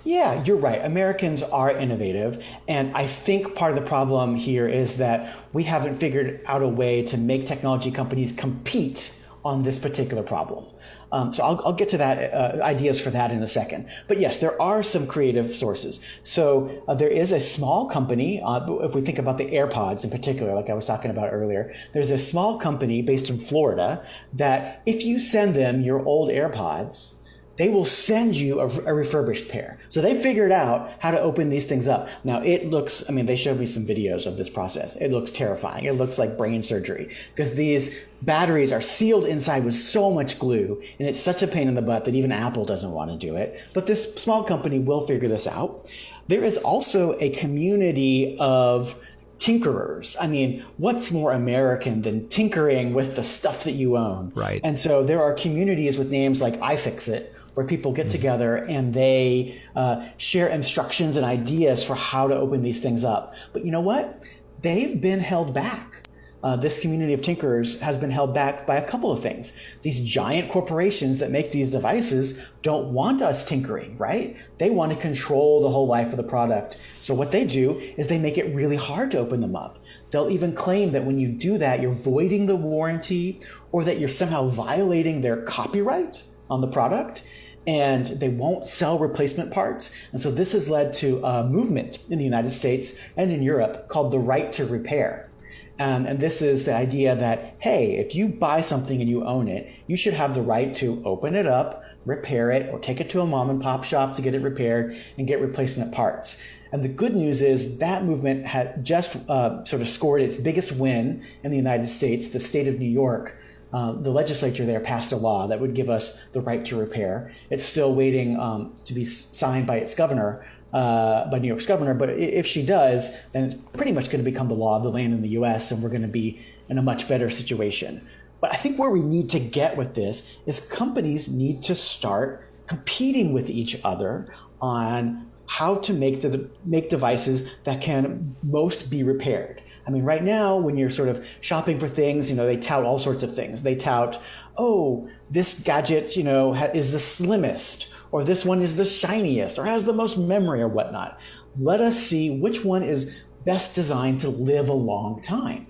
Yeah, 0.03 0.43
you're 0.43 0.57
right. 0.57 0.83
Americans 0.83 1.43
are 1.43 1.69
innovative. 1.69 2.43
And 2.67 2.95
I 2.95 3.05
think 3.05 3.55
part 3.55 3.77
of 3.77 3.83
the 3.83 3.87
problem 3.87 4.35
here 4.35 4.67
is 4.67 4.97
that 4.97 5.37
we 5.53 5.63
haven't 5.63 5.97
figured 5.97 6.41
out 6.47 6.63
a 6.63 6.67
way 6.67 7.03
to 7.03 7.17
make 7.17 7.45
technology 7.45 7.91
companies 7.91 8.31
compete 8.31 9.19
on 9.45 9.63
this 9.63 9.79
particular 9.79 10.23
problem. 10.23 10.65
Um, 11.11 11.33
so 11.33 11.43
I'll, 11.43 11.61
I'll, 11.65 11.73
get 11.73 11.89
to 11.89 11.97
that 11.97 12.33
uh, 12.33 12.63
ideas 12.63 13.01
for 13.01 13.09
that 13.09 13.31
in 13.31 13.41
a 13.43 13.47
second. 13.47 13.87
But 14.07 14.19
yes, 14.19 14.39
there 14.39 14.59
are 14.61 14.81
some 14.81 15.07
creative 15.07 15.49
sources. 15.49 15.99
So 16.23 16.83
uh, 16.87 16.95
there 16.95 17.09
is 17.09 17.31
a 17.31 17.39
small 17.39 17.87
company. 17.87 18.41
Uh, 18.41 18.65
if 18.83 18.95
we 18.95 19.01
think 19.01 19.19
about 19.19 19.37
the 19.37 19.45
AirPods 19.45 20.03
in 20.03 20.09
particular, 20.09 20.53
like 20.53 20.69
I 20.69 20.73
was 20.73 20.85
talking 20.85 21.11
about 21.11 21.29
earlier, 21.31 21.73
there's 21.93 22.11
a 22.11 22.17
small 22.17 22.57
company 22.57 23.01
based 23.01 23.29
in 23.29 23.39
Florida 23.39 24.05
that 24.33 24.81
if 24.85 25.03
you 25.03 25.19
send 25.19 25.53
them 25.53 25.81
your 25.81 26.05
old 26.05 26.29
AirPods, 26.29 27.20
they 27.57 27.69
will 27.69 27.85
send 27.85 28.35
you 28.35 28.59
a, 28.59 28.65
a, 28.65 28.93
refurbished 28.93 29.49
pair. 29.49 29.77
So 29.89 30.01
they 30.01 30.19
figured 30.21 30.51
out 30.51 30.91
how 30.99 31.11
to 31.11 31.19
open 31.19 31.49
these 31.49 31.65
things 31.65 31.87
up. 31.87 32.07
Now 32.23 32.41
it 32.41 32.69
looks, 32.69 33.03
I 33.09 33.11
mean, 33.11 33.25
they 33.25 33.35
showed 33.35 33.59
me 33.59 33.65
some 33.65 33.85
videos 33.85 34.25
of 34.25 34.37
this 34.37 34.49
process. 34.49 34.95
It 34.95 35.11
looks 35.11 35.31
terrifying. 35.31 35.85
It 35.85 35.93
looks 35.93 36.17
like 36.17 36.37
brain 36.37 36.63
surgery 36.63 37.13
because 37.35 37.53
these 37.53 37.95
batteries 38.21 38.71
are 38.71 38.81
sealed 38.81 39.25
inside 39.25 39.65
with 39.65 39.75
so 39.75 40.11
much 40.11 40.39
glue 40.39 40.81
and 40.99 41.07
it's 41.07 41.19
such 41.19 41.43
a 41.43 41.47
pain 41.47 41.67
in 41.67 41.75
the 41.75 41.81
butt 41.81 42.05
that 42.05 42.15
even 42.15 42.31
Apple 42.31 42.65
doesn't 42.65 42.91
want 42.91 43.11
to 43.11 43.17
do 43.17 43.35
it. 43.35 43.59
But 43.73 43.85
this 43.85 44.15
small 44.15 44.43
company 44.43 44.79
will 44.79 45.05
figure 45.05 45.29
this 45.29 45.47
out. 45.47 45.89
There 46.27 46.43
is 46.43 46.57
also 46.57 47.17
a 47.19 47.31
community 47.31 48.37
of 48.39 48.97
tinkerers. 49.41 50.15
I 50.21 50.27
mean, 50.27 50.63
what's 50.77 51.11
more 51.11 51.31
American 51.31 52.03
than 52.03 52.29
tinkering 52.29 52.93
with 52.93 53.15
the 53.15 53.23
stuff 53.23 53.63
that 53.63 53.71
you 53.71 53.97
own? 53.97 54.31
Right. 54.35 54.61
And 54.63 54.77
so 54.77 55.03
there 55.03 55.21
are 55.21 55.33
communities 55.33 55.97
with 55.97 56.11
names 56.11 56.41
like 56.41 56.59
iFixit 56.59 57.29
where 57.53 57.65
people 57.65 57.91
get 57.91 58.09
together 58.09 58.57
and 58.57 58.93
they 58.93 59.61
uh, 59.75 60.07
share 60.17 60.47
instructions 60.47 61.17
and 61.17 61.25
ideas 61.25 61.83
for 61.83 61.95
how 61.95 62.27
to 62.27 62.35
open 62.35 62.61
these 62.61 62.79
things 62.79 63.03
up. 63.03 63.33
But 63.53 63.65
you 63.65 63.71
know 63.71 63.81
what? 63.81 64.23
They've 64.61 64.99
been 64.99 65.19
held 65.19 65.53
back. 65.53 65.87
Uh, 66.43 66.55
this 66.55 66.79
community 66.79 67.13
of 67.13 67.21
tinkerers 67.21 67.79
has 67.79 67.97
been 67.97 68.09
held 68.09 68.33
back 68.33 68.65
by 68.65 68.77
a 68.77 68.87
couple 68.87 69.11
of 69.11 69.21
things. 69.21 69.53
These 69.83 70.03
giant 70.03 70.51
corporations 70.51 71.19
that 71.19 71.29
make 71.29 71.51
these 71.51 71.69
devices 71.69 72.43
don't 72.63 72.93
want 72.93 73.21
us 73.21 73.43
tinkering, 73.43 73.95
right? 73.99 74.35
They 74.57 74.71
want 74.71 74.91
to 74.91 74.97
control 74.97 75.61
the 75.61 75.69
whole 75.69 75.85
life 75.85 76.07
of 76.07 76.17
the 76.17 76.23
product. 76.23 76.79
So 76.99 77.13
what 77.13 77.31
they 77.31 77.45
do 77.45 77.77
is 77.95 78.07
they 78.07 78.17
make 78.17 78.39
it 78.39 78.55
really 78.55 78.75
hard 78.75 79.11
to 79.11 79.19
open 79.19 79.39
them 79.39 79.55
up. 79.55 79.77
They'll 80.09 80.31
even 80.31 80.53
claim 80.53 80.91
that 80.93 81.05
when 81.05 81.19
you 81.19 81.27
do 81.27 81.59
that, 81.59 81.79
you're 81.79 81.91
voiding 81.91 82.47
the 82.47 82.55
warranty 82.55 83.39
or 83.71 83.83
that 83.83 83.99
you're 83.99 84.09
somehow 84.09 84.47
violating 84.47 85.21
their 85.21 85.43
copyright 85.43 86.23
on 86.49 86.59
the 86.59 86.67
product 86.67 87.23
and 87.67 88.07
they 88.07 88.29
won't 88.29 88.67
sell 88.67 88.97
replacement 88.97 89.51
parts. 89.51 89.91
And 90.11 90.21
so 90.21 90.31
this 90.31 90.53
has 90.53 90.69
led 90.69 90.93
to 90.95 91.23
a 91.23 91.43
movement 91.43 91.99
in 92.09 92.17
the 92.17 92.25
United 92.25 92.51
States 92.51 92.99
and 93.17 93.31
in 93.31 93.43
Europe 93.43 93.87
called 93.87 94.11
the 94.11 94.19
right 94.19 94.51
to 94.53 94.65
repair. 94.65 95.29
Um, 95.79 96.05
and 96.05 96.19
this 96.19 96.43
is 96.43 96.65
the 96.65 96.75
idea 96.75 97.15
that, 97.15 97.55
hey, 97.59 97.95
if 97.97 98.13
you 98.13 98.27
buy 98.27 98.61
something 98.61 99.01
and 99.01 99.09
you 99.09 99.25
own 99.25 99.47
it, 99.47 99.67
you 99.87 99.97
should 99.97 100.13
have 100.13 100.35
the 100.35 100.41
right 100.41 100.75
to 100.75 101.01
open 101.05 101.33
it 101.33 101.47
up, 101.47 101.83
repair 102.05 102.51
it, 102.51 102.71
or 102.71 102.79
take 102.79 102.99
it 102.99 103.09
to 103.11 103.21
a 103.21 103.25
mom 103.25 103.49
and 103.49 103.61
pop 103.61 103.83
shop 103.83 104.15
to 104.15 104.21
get 104.21 104.35
it 104.35 104.41
repaired 104.41 104.95
and 105.17 105.27
get 105.27 105.41
replacement 105.41 105.91
parts. 105.91 106.39
And 106.71 106.83
the 106.83 106.89
good 106.89 107.15
news 107.15 107.41
is 107.41 107.79
that 107.79 108.03
movement 108.03 108.45
had 108.45 108.83
just 108.85 109.17
uh, 109.27 109.63
sort 109.65 109.81
of 109.81 109.89
scored 109.89 110.21
its 110.21 110.37
biggest 110.37 110.71
win 110.73 111.23
in 111.43 111.51
the 111.51 111.57
United 111.57 111.87
States. 111.87 112.29
The 112.29 112.39
state 112.39 112.67
of 112.67 112.77
New 112.77 112.89
York 112.89 113.37
uh, 113.73 113.93
the 113.93 114.11
legislature 114.11 114.65
there 114.65 114.79
passed 114.79 115.11
a 115.11 115.15
law 115.15 115.47
that 115.47 115.59
would 115.59 115.73
give 115.73 115.89
us 115.89 116.21
the 116.33 116.41
right 116.41 116.65
to 116.65 116.75
repair. 116.75 117.31
It's 117.49 117.63
still 117.63 117.95
waiting 117.95 118.39
um, 118.39 118.75
to 118.85 118.93
be 118.93 119.05
signed 119.05 119.65
by 119.65 119.77
its 119.77 119.95
governor, 119.95 120.45
uh, 120.73 121.29
by 121.29 121.39
New 121.39 121.47
York's 121.47 121.65
governor. 121.65 121.93
But 121.93 122.09
if 122.09 122.45
she 122.45 122.65
does, 122.65 123.29
then 123.31 123.45
it's 123.45 123.55
pretty 123.55 123.93
much 123.93 124.05
going 124.09 124.23
to 124.23 124.29
become 124.29 124.49
the 124.49 124.55
law 124.55 124.77
of 124.77 124.83
the 124.83 124.91
land 124.91 125.13
in 125.13 125.21
the 125.21 125.29
U.S., 125.29 125.71
and 125.71 125.81
we're 125.81 125.89
going 125.89 126.01
to 126.01 126.07
be 126.07 126.41
in 126.69 126.77
a 126.77 126.81
much 126.81 127.07
better 127.07 127.29
situation. 127.29 128.05
But 128.41 128.51
I 128.51 128.57
think 128.57 128.79
where 128.79 128.89
we 128.89 129.01
need 129.01 129.29
to 129.29 129.39
get 129.39 129.77
with 129.77 129.93
this 129.93 130.37
is 130.45 130.59
companies 130.59 131.29
need 131.29 131.63
to 131.63 131.75
start 131.75 132.49
competing 132.67 133.33
with 133.33 133.49
each 133.49 133.79
other 133.83 134.33
on 134.61 135.27
how 135.45 135.75
to 135.75 135.93
make 135.93 136.21
the 136.21 136.49
make 136.65 136.89
devices 136.89 137.49
that 137.65 137.81
can 137.81 138.35
most 138.41 138.89
be 138.89 139.03
repaired. 139.03 139.61
I 139.87 139.91
mean, 139.91 140.03
right 140.03 140.23
now, 140.23 140.57
when 140.57 140.77
you're 140.77 140.89
sort 140.89 141.09
of 141.09 141.25
shopping 141.41 141.79
for 141.79 141.87
things, 141.87 142.29
you 142.29 142.35
know, 142.35 142.45
they 142.45 142.57
tout 142.57 142.85
all 142.85 142.99
sorts 142.99 143.23
of 143.23 143.35
things. 143.35 143.63
They 143.63 143.75
tout, 143.75 144.21
oh, 144.57 145.09
this 145.29 145.61
gadget, 145.61 146.15
you 146.15 146.23
know, 146.23 146.53
is 146.53 146.91
the 146.91 146.99
slimmest, 146.99 147.93
or 148.11 148.23
this 148.23 148.45
one 148.45 148.61
is 148.61 148.75
the 148.75 148.85
shiniest, 148.85 149.57
or 149.57 149.65
has 149.65 149.85
the 149.85 149.93
most 149.93 150.17
memory, 150.17 150.61
or 150.61 150.67
whatnot. 150.67 151.19
Let 151.59 151.81
us 151.81 151.97
see 151.97 152.29
which 152.29 152.63
one 152.63 152.83
is 152.83 153.15
best 153.45 153.73
designed 153.73 154.19
to 154.21 154.29
live 154.29 154.69
a 154.69 154.73
long 154.73 155.21
time. 155.21 155.67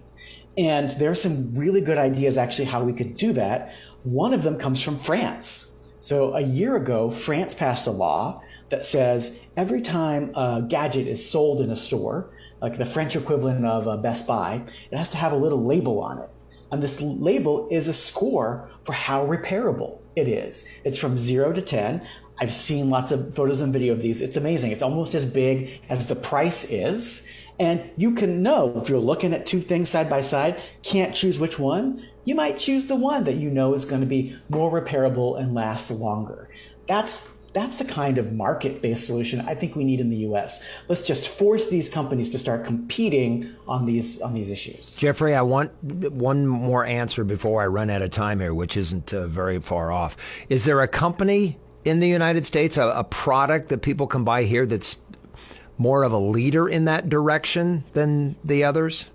And 0.58 0.92
there 0.92 1.10
are 1.10 1.16
some 1.16 1.56
really 1.56 1.82
good 1.82 1.98
ideas, 1.98 2.38
actually, 2.38 2.66
how 2.66 2.84
we 2.84 2.94
could 2.94 3.16
do 3.16 3.32
that. 3.34 3.74
One 4.04 4.34
of 4.34 4.44
them 4.44 4.58
comes 4.58 4.82
from 4.82 4.98
France. 4.98 5.88
So 6.02 6.34
a 6.34 6.42
year 6.42 6.76
ago, 6.76 7.10
France 7.10 7.54
passed 7.54 7.88
a 7.88 7.92
law 7.92 8.42
that 8.70 8.86
says 8.86 9.46
every 9.56 9.82
time 9.82 10.32
a 10.36 10.66
gadget 10.68 11.08
is 11.08 11.28
sold 11.28 11.62
in 11.62 11.70
a 11.70 11.76
store, 11.76 12.32
like 12.62 12.78
the 12.78 12.86
French 12.86 13.16
equivalent 13.16 13.66
of 13.66 13.88
a 13.88 13.98
Best 13.98 14.28
Buy, 14.28 14.62
it 14.92 14.98
has 14.98 15.10
to 15.10 15.18
have 15.18 15.32
a 15.32 15.38
little 15.38 15.64
label 15.64 16.00
on 16.00 16.20
it. 16.20 16.30
And 16.72 16.82
this 16.82 17.02
label 17.02 17.68
is 17.70 17.88
a 17.88 17.94
score 17.94 18.70
for 18.86 18.94
how 18.94 19.26
repairable 19.26 20.00
it 20.16 20.28
is. 20.28 20.66
It's 20.84 20.98
from 20.98 21.18
zero 21.18 21.52
to 21.52 21.62
10. 21.62 22.02
I've 22.40 22.54
seen 22.54 22.90
lots 22.90 23.12
of 23.12 23.36
photos 23.36 23.62
and 23.62 23.74
video 23.74 23.94
of 23.94 24.02
these. 24.02 24.22
It's 24.22 24.38
amazing. 24.38 24.72
It's 24.72 24.82
almost 24.82 25.14
as 25.14 25.26
big 25.26 25.82
as 25.90 26.08
the 26.08 26.16
price 26.16 26.70
is. 26.72 27.30
And 27.60 27.84
you 27.98 28.16
can 28.16 28.42
know 28.42 28.74
if 28.82 28.90
you're 28.90 29.00
looking 29.00 29.34
at 29.34 29.46
two 29.46 29.62
things 29.62 29.90
side 29.90 30.10
by 30.10 30.22
side, 30.22 30.60
can't 30.82 31.14
choose 31.14 31.38
which 31.38 31.60
one, 31.60 32.04
you 32.24 32.36
might 32.36 32.58
choose 32.58 32.86
the 32.86 32.96
one 32.96 33.26
that 33.26 33.36
you 33.36 33.50
know 33.50 33.74
is 33.74 33.86
going 33.86 34.02
to 34.02 34.08
be 34.08 34.36
more 34.50 34.72
repairable 34.72 35.40
and 35.40 35.54
last 35.54 35.92
longer. 35.92 36.50
That's 36.88 37.41
that's 37.54 37.80
the 37.80 37.86
kind 37.86 38.18
of 38.18 38.34
market 38.34 38.82
based 38.82 39.06
solution 39.06 39.42
I 39.42 39.56
think 39.56 39.76
we 39.76 39.84
need 39.84 40.00
in 40.00 40.10
the 40.10 40.18
US. 40.18 40.62
Let's 40.88 41.02
just 41.02 41.28
force 41.28 41.70
these 41.70 41.90
companies 41.90 42.30
to 42.30 42.40
start 42.40 42.66
competing 42.66 43.54
on 43.68 43.86
these 43.86 44.22
on 44.22 44.34
these 44.34 44.52
issues. 44.52 44.96
Geoffrey, 44.96 45.36
I 45.36 45.42
want 45.42 45.72
one 45.84 46.48
more 46.48 46.86
answer 46.86 47.24
before 47.24 47.62
I 47.62 47.68
run 47.68 47.90
out 47.90 48.02
of 48.02 48.12
time 48.12 48.40
here, 48.40 48.54
which 48.54 48.78
isn't 48.78 49.14
uh, 49.14 49.28
very 49.28 49.60
far 49.60 49.92
off. 49.92 50.16
Is 50.50 50.66
there 50.66 50.82
a 50.82 50.88
company 50.88 51.60
in 51.84 52.00
the 52.00 52.08
United 52.08 52.46
States, 52.46 52.78
a, 52.78 52.88
a 52.88 53.04
product 53.04 53.70
that 53.70 53.82
people 53.82 54.08
can 54.08 54.24
buy 54.24 54.44
here 54.44 54.66
that's 54.66 54.98
more 55.78 56.04
of 56.04 56.12
a 56.12 56.18
leader 56.18 56.70
in 56.70 56.86
that 56.86 57.10
direction 57.10 57.84
than 57.94 58.36
the 58.44 58.64
others? 58.64 59.10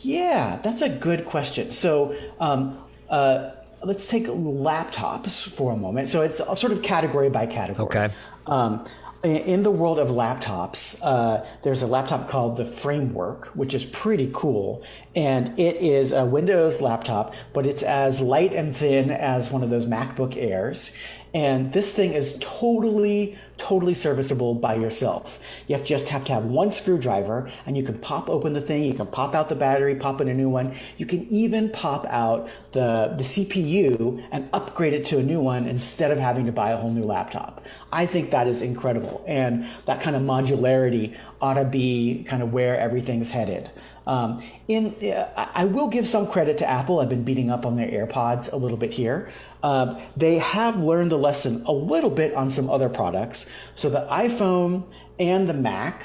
Yeah, 0.00 0.58
that's 0.62 0.82
a 0.82 0.88
good 0.88 1.26
question. 1.26 1.72
So, 1.72 2.14
um, 2.40 2.78
uh, 3.08 3.50
let's 3.84 4.08
take 4.08 4.24
laptops 4.26 5.48
for 5.48 5.72
a 5.72 5.76
moment. 5.76 6.08
So 6.08 6.22
it's 6.22 6.38
sort 6.38 6.72
of 6.72 6.82
category 6.82 7.30
by 7.30 7.46
category. 7.46 7.86
Okay. 7.86 8.10
Um, 8.46 8.84
in 9.22 9.62
the 9.62 9.70
world 9.70 9.98
of 9.98 10.08
laptops, 10.08 10.98
uh, 11.02 11.44
there's 11.62 11.82
a 11.82 11.86
laptop 11.86 12.28
called 12.28 12.56
the 12.56 12.64
Framework, 12.64 13.48
which 13.48 13.74
is 13.74 13.84
pretty 13.84 14.30
cool. 14.32 14.82
And 15.14 15.58
it 15.58 15.76
is 15.76 16.12
a 16.12 16.24
Windows 16.24 16.80
laptop, 16.80 17.34
but 17.52 17.66
it's 17.66 17.82
as 17.82 18.22
light 18.22 18.54
and 18.54 18.74
thin 18.74 19.10
as 19.10 19.50
one 19.50 19.62
of 19.62 19.68
those 19.68 19.84
MacBook 19.86 20.36
Airs. 20.38 20.96
And 21.32 21.72
this 21.72 21.92
thing 21.92 22.12
is 22.12 22.36
totally, 22.40 23.38
totally 23.56 23.94
serviceable 23.94 24.54
by 24.54 24.74
yourself. 24.74 25.38
You 25.68 25.76
have 25.76 25.84
just 25.84 26.08
have 26.08 26.24
to 26.24 26.32
have 26.32 26.44
one 26.44 26.72
screwdriver 26.72 27.48
and 27.66 27.76
you 27.76 27.84
can 27.84 27.98
pop 27.98 28.28
open 28.28 28.52
the 28.52 28.60
thing, 28.60 28.82
you 28.82 28.94
can 28.94 29.06
pop 29.06 29.34
out 29.34 29.48
the 29.48 29.54
battery, 29.54 29.94
pop 29.94 30.20
in 30.20 30.28
a 30.28 30.34
new 30.34 30.48
one. 30.48 30.74
You 30.98 31.06
can 31.06 31.28
even 31.28 31.70
pop 31.70 32.04
out 32.06 32.48
the, 32.72 33.14
the 33.16 33.22
CPU 33.22 34.26
and 34.32 34.48
upgrade 34.52 34.92
it 34.92 35.04
to 35.06 35.18
a 35.18 35.22
new 35.22 35.40
one 35.40 35.66
instead 35.66 36.10
of 36.10 36.18
having 36.18 36.46
to 36.46 36.52
buy 36.52 36.72
a 36.72 36.76
whole 36.76 36.90
new 36.90 37.04
laptop. 37.04 37.64
I 37.92 38.06
think 38.06 38.32
that 38.32 38.48
is 38.48 38.62
incredible. 38.62 39.22
And 39.26 39.68
that 39.86 40.00
kind 40.00 40.16
of 40.16 40.22
modularity 40.22 41.16
ought 41.40 41.54
to 41.54 41.64
be 41.64 42.24
kind 42.28 42.42
of 42.42 42.52
where 42.52 42.78
everything's 42.78 43.30
headed. 43.30 43.70
Um, 44.06 44.42
in, 44.66 44.94
uh, 45.02 45.50
I 45.54 45.66
will 45.66 45.88
give 45.88 46.06
some 46.06 46.26
credit 46.26 46.58
to 46.58 46.68
Apple. 46.68 47.00
I've 47.00 47.08
been 47.08 47.24
beating 47.24 47.50
up 47.50 47.66
on 47.66 47.76
their 47.76 47.88
AirPods 47.88 48.52
a 48.52 48.56
little 48.56 48.78
bit 48.78 48.92
here. 48.92 49.28
Uh, 49.62 50.00
they 50.16 50.38
have 50.38 50.76
learned 50.76 51.10
the 51.10 51.18
lesson 51.18 51.62
a 51.66 51.72
little 51.72 52.10
bit 52.10 52.34
on 52.34 52.50
some 52.50 52.70
other 52.70 52.88
products. 52.88 53.46
So 53.74 53.90
the 53.90 54.06
iPhone 54.10 54.86
and 55.18 55.48
the 55.48 55.54
Mac. 55.54 56.02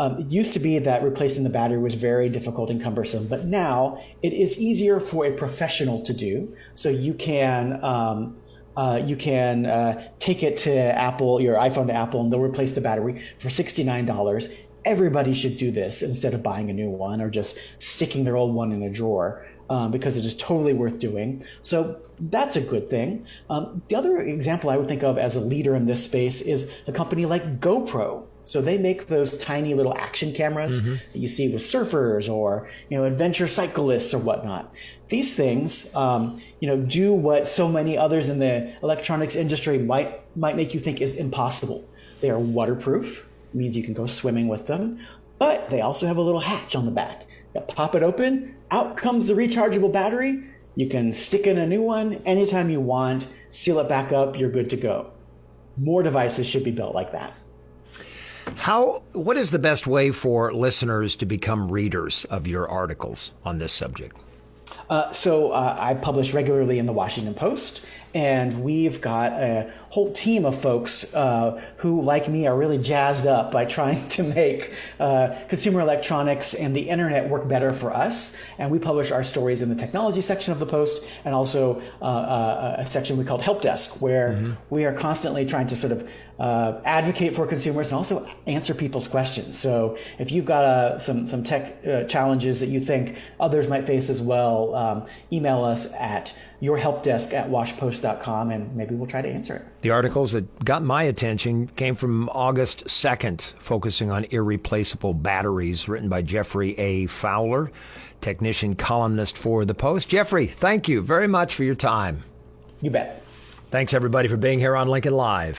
Um, 0.00 0.18
it 0.20 0.26
used 0.26 0.52
to 0.52 0.60
be 0.60 0.78
that 0.78 1.02
replacing 1.02 1.42
the 1.42 1.50
battery 1.50 1.78
was 1.78 1.96
very 1.96 2.28
difficult 2.28 2.70
and 2.70 2.80
cumbersome, 2.80 3.26
but 3.26 3.46
now 3.46 4.00
it 4.22 4.32
is 4.32 4.56
easier 4.56 5.00
for 5.00 5.26
a 5.26 5.32
professional 5.32 6.04
to 6.04 6.14
do. 6.14 6.54
So 6.74 6.88
you 6.88 7.14
can 7.14 7.82
um, 7.84 8.36
uh, 8.76 9.02
you 9.04 9.16
can 9.16 9.66
uh, 9.66 10.08
take 10.20 10.44
it 10.44 10.56
to 10.58 10.72
Apple, 10.72 11.40
your 11.40 11.56
iPhone 11.56 11.88
to 11.88 11.94
Apple, 11.94 12.20
and 12.20 12.32
they'll 12.32 12.38
replace 12.38 12.72
the 12.72 12.80
battery 12.80 13.24
for 13.40 13.50
sixty 13.50 13.82
nine 13.82 14.06
dollars. 14.06 14.50
Everybody 14.88 15.34
should 15.34 15.58
do 15.58 15.70
this 15.70 16.00
instead 16.00 16.32
of 16.32 16.42
buying 16.42 16.70
a 16.70 16.72
new 16.72 16.88
one 16.88 17.20
or 17.20 17.28
just 17.28 17.58
sticking 17.76 18.24
their 18.24 18.36
old 18.36 18.54
one 18.54 18.72
in 18.72 18.82
a 18.82 18.90
drawer 18.90 19.46
um, 19.68 19.90
because 19.90 20.16
it 20.16 20.24
is 20.24 20.34
totally 20.34 20.72
worth 20.72 20.98
doing. 20.98 21.44
So 21.62 22.00
that's 22.18 22.56
a 22.56 22.60
good 22.60 22.88
thing. 22.88 23.26
Um, 23.50 23.82
the 23.88 23.96
other 23.96 24.18
example 24.22 24.70
I 24.70 24.78
would 24.78 24.88
think 24.88 25.02
of 25.02 25.18
as 25.18 25.36
a 25.36 25.40
leader 25.40 25.74
in 25.74 25.84
this 25.84 26.04
space 26.04 26.40
is 26.40 26.72
a 26.86 26.92
company 26.92 27.26
like 27.26 27.60
GoPro. 27.60 28.24
So 28.44 28.62
they 28.62 28.78
make 28.78 29.08
those 29.08 29.36
tiny 29.36 29.74
little 29.74 29.94
action 29.94 30.32
cameras 30.32 30.80
mm-hmm. 30.80 30.94
that 31.12 31.18
you 31.18 31.28
see 31.28 31.52
with 31.52 31.60
surfers 31.60 32.32
or 32.32 32.70
you 32.88 32.96
know 32.96 33.04
adventure 33.04 33.46
cyclists 33.46 34.14
or 34.14 34.18
whatnot. 34.18 34.74
These 35.08 35.36
things, 35.36 35.94
um, 35.94 36.40
you 36.60 36.66
know, 36.66 36.78
do 36.78 37.12
what 37.12 37.46
so 37.46 37.68
many 37.68 37.98
others 37.98 38.30
in 38.30 38.38
the 38.38 38.72
electronics 38.82 39.36
industry 39.36 39.76
might 39.76 40.22
might 40.34 40.56
make 40.56 40.72
you 40.72 40.80
think 40.80 41.02
is 41.02 41.16
impossible. 41.16 41.86
They 42.22 42.30
are 42.30 42.38
waterproof, 42.38 43.27
means 43.54 43.76
you 43.76 43.82
can 43.82 43.94
go 43.94 44.06
swimming 44.06 44.48
with 44.48 44.66
them, 44.66 44.98
but 45.38 45.68
they 45.70 45.80
also 45.80 46.06
have 46.06 46.16
a 46.16 46.22
little 46.22 46.40
hatch 46.40 46.76
on 46.76 46.84
the 46.84 46.92
back. 46.92 47.26
You 47.54 47.60
pop 47.62 47.94
it 47.94 48.02
open, 48.02 48.54
out 48.70 48.96
comes 48.96 49.28
the 49.28 49.34
rechargeable 49.34 49.92
battery. 49.92 50.44
You 50.76 50.88
can 50.88 51.12
stick 51.12 51.46
in 51.46 51.58
a 51.58 51.66
new 51.66 51.82
one 51.82 52.14
anytime 52.26 52.70
you 52.70 52.80
want, 52.80 53.28
seal 53.50 53.78
it 53.80 53.88
back 53.88 54.12
up, 54.12 54.38
you're 54.38 54.50
good 54.50 54.70
to 54.70 54.76
go. 54.76 55.10
More 55.76 56.02
devices 56.02 56.46
should 56.46 56.64
be 56.64 56.70
built 56.70 56.94
like 56.94 57.12
that. 57.12 57.32
How 58.56 59.02
what 59.12 59.36
is 59.36 59.50
the 59.50 59.58
best 59.58 59.86
way 59.86 60.10
for 60.10 60.52
listeners 60.52 61.16
to 61.16 61.26
become 61.26 61.70
readers 61.70 62.24
of 62.26 62.46
your 62.46 62.68
articles 62.68 63.32
on 63.44 63.58
this 63.58 63.72
subject? 63.72 64.16
Uh, 64.90 65.12
so 65.12 65.52
uh, 65.52 65.76
I 65.78 65.94
publish 65.94 66.32
regularly 66.32 66.78
in 66.78 66.86
the 66.86 66.92
Washington 66.92 67.34
Post, 67.34 67.84
and 68.14 68.62
we've 68.62 69.00
got 69.00 69.32
a 69.32 69.70
whole 69.90 70.10
team 70.12 70.44
of 70.44 70.60
folks 70.60 71.14
uh, 71.14 71.62
who, 71.76 72.02
like 72.02 72.28
me, 72.28 72.46
are 72.46 72.56
really 72.56 72.78
jazzed 72.78 73.26
up 73.26 73.50
by 73.52 73.64
trying 73.64 74.08
to 74.08 74.22
make 74.22 74.72
uh, 75.00 75.34
consumer 75.48 75.80
electronics 75.80 76.54
and 76.54 76.74
the 76.74 76.88
internet 76.88 77.28
work 77.28 77.48
better 77.48 77.72
for 77.72 77.92
us. 77.92 78.36
And 78.58 78.70
we 78.70 78.78
publish 78.78 79.10
our 79.10 79.22
stories 79.22 79.62
in 79.62 79.68
the 79.68 79.74
technology 79.74 80.20
section 80.20 80.52
of 80.52 80.58
the 80.58 80.66
Post 80.66 81.04
and 81.24 81.34
also 81.34 81.82
uh, 82.02 82.04
uh 82.04 82.76
a 82.78 82.86
section 82.86 83.16
we 83.16 83.24
call 83.24 83.38
Help 83.38 83.62
Desk, 83.62 84.00
where 84.00 84.30
mm-hmm. 84.30 84.52
we 84.70 84.84
are 84.84 84.92
constantly 84.92 85.46
trying 85.46 85.66
to 85.68 85.76
sort 85.76 85.92
of 85.92 86.08
uh, 86.38 86.80
advocate 86.84 87.34
for 87.34 87.46
consumers 87.46 87.88
and 87.88 87.96
also 87.96 88.26
answer 88.46 88.72
people's 88.72 89.08
questions. 89.08 89.58
So 89.58 89.98
if 90.18 90.30
you've 90.30 90.44
got 90.44 90.64
uh, 90.64 90.98
some 90.98 91.26
some 91.26 91.42
tech 91.42 91.84
uh, 91.84 92.04
challenges 92.04 92.60
that 92.60 92.68
you 92.68 92.80
think 92.80 93.18
others 93.40 93.68
might 93.68 93.86
face 93.86 94.08
as 94.08 94.22
well, 94.22 94.74
um, 94.74 95.06
email 95.32 95.64
us 95.64 95.92
at 95.94 96.32
yourhelpdesk 96.62 97.32
at 97.32 97.48
washpost.com 97.48 98.50
and 98.50 98.74
maybe 98.76 98.94
we'll 98.94 99.08
try 99.08 99.22
to 99.22 99.28
answer 99.28 99.56
it. 99.56 99.77
The 99.80 99.90
articles 99.90 100.32
that 100.32 100.64
got 100.64 100.82
my 100.82 101.04
attention 101.04 101.68
came 101.76 101.94
from 101.94 102.28
August 102.30 102.86
2nd, 102.86 103.40
focusing 103.58 104.10
on 104.10 104.24
irreplaceable 104.24 105.14
batteries, 105.14 105.88
written 105.88 106.08
by 106.08 106.22
Geoffrey 106.22 106.76
A. 106.78 107.06
Fowler, 107.06 107.70
technician 108.20 108.74
columnist 108.74 109.38
for 109.38 109.64
The 109.64 109.74
Post. 109.74 110.08
Geoffrey, 110.08 110.48
thank 110.48 110.88
you 110.88 111.00
very 111.00 111.28
much 111.28 111.54
for 111.54 111.62
your 111.62 111.76
time. 111.76 112.24
You 112.80 112.90
bet. 112.90 113.22
Thanks, 113.70 113.94
everybody, 113.94 114.26
for 114.26 114.36
being 114.36 114.58
here 114.58 114.74
on 114.74 114.88
Lincoln 114.88 115.12
Live. 115.14 115.56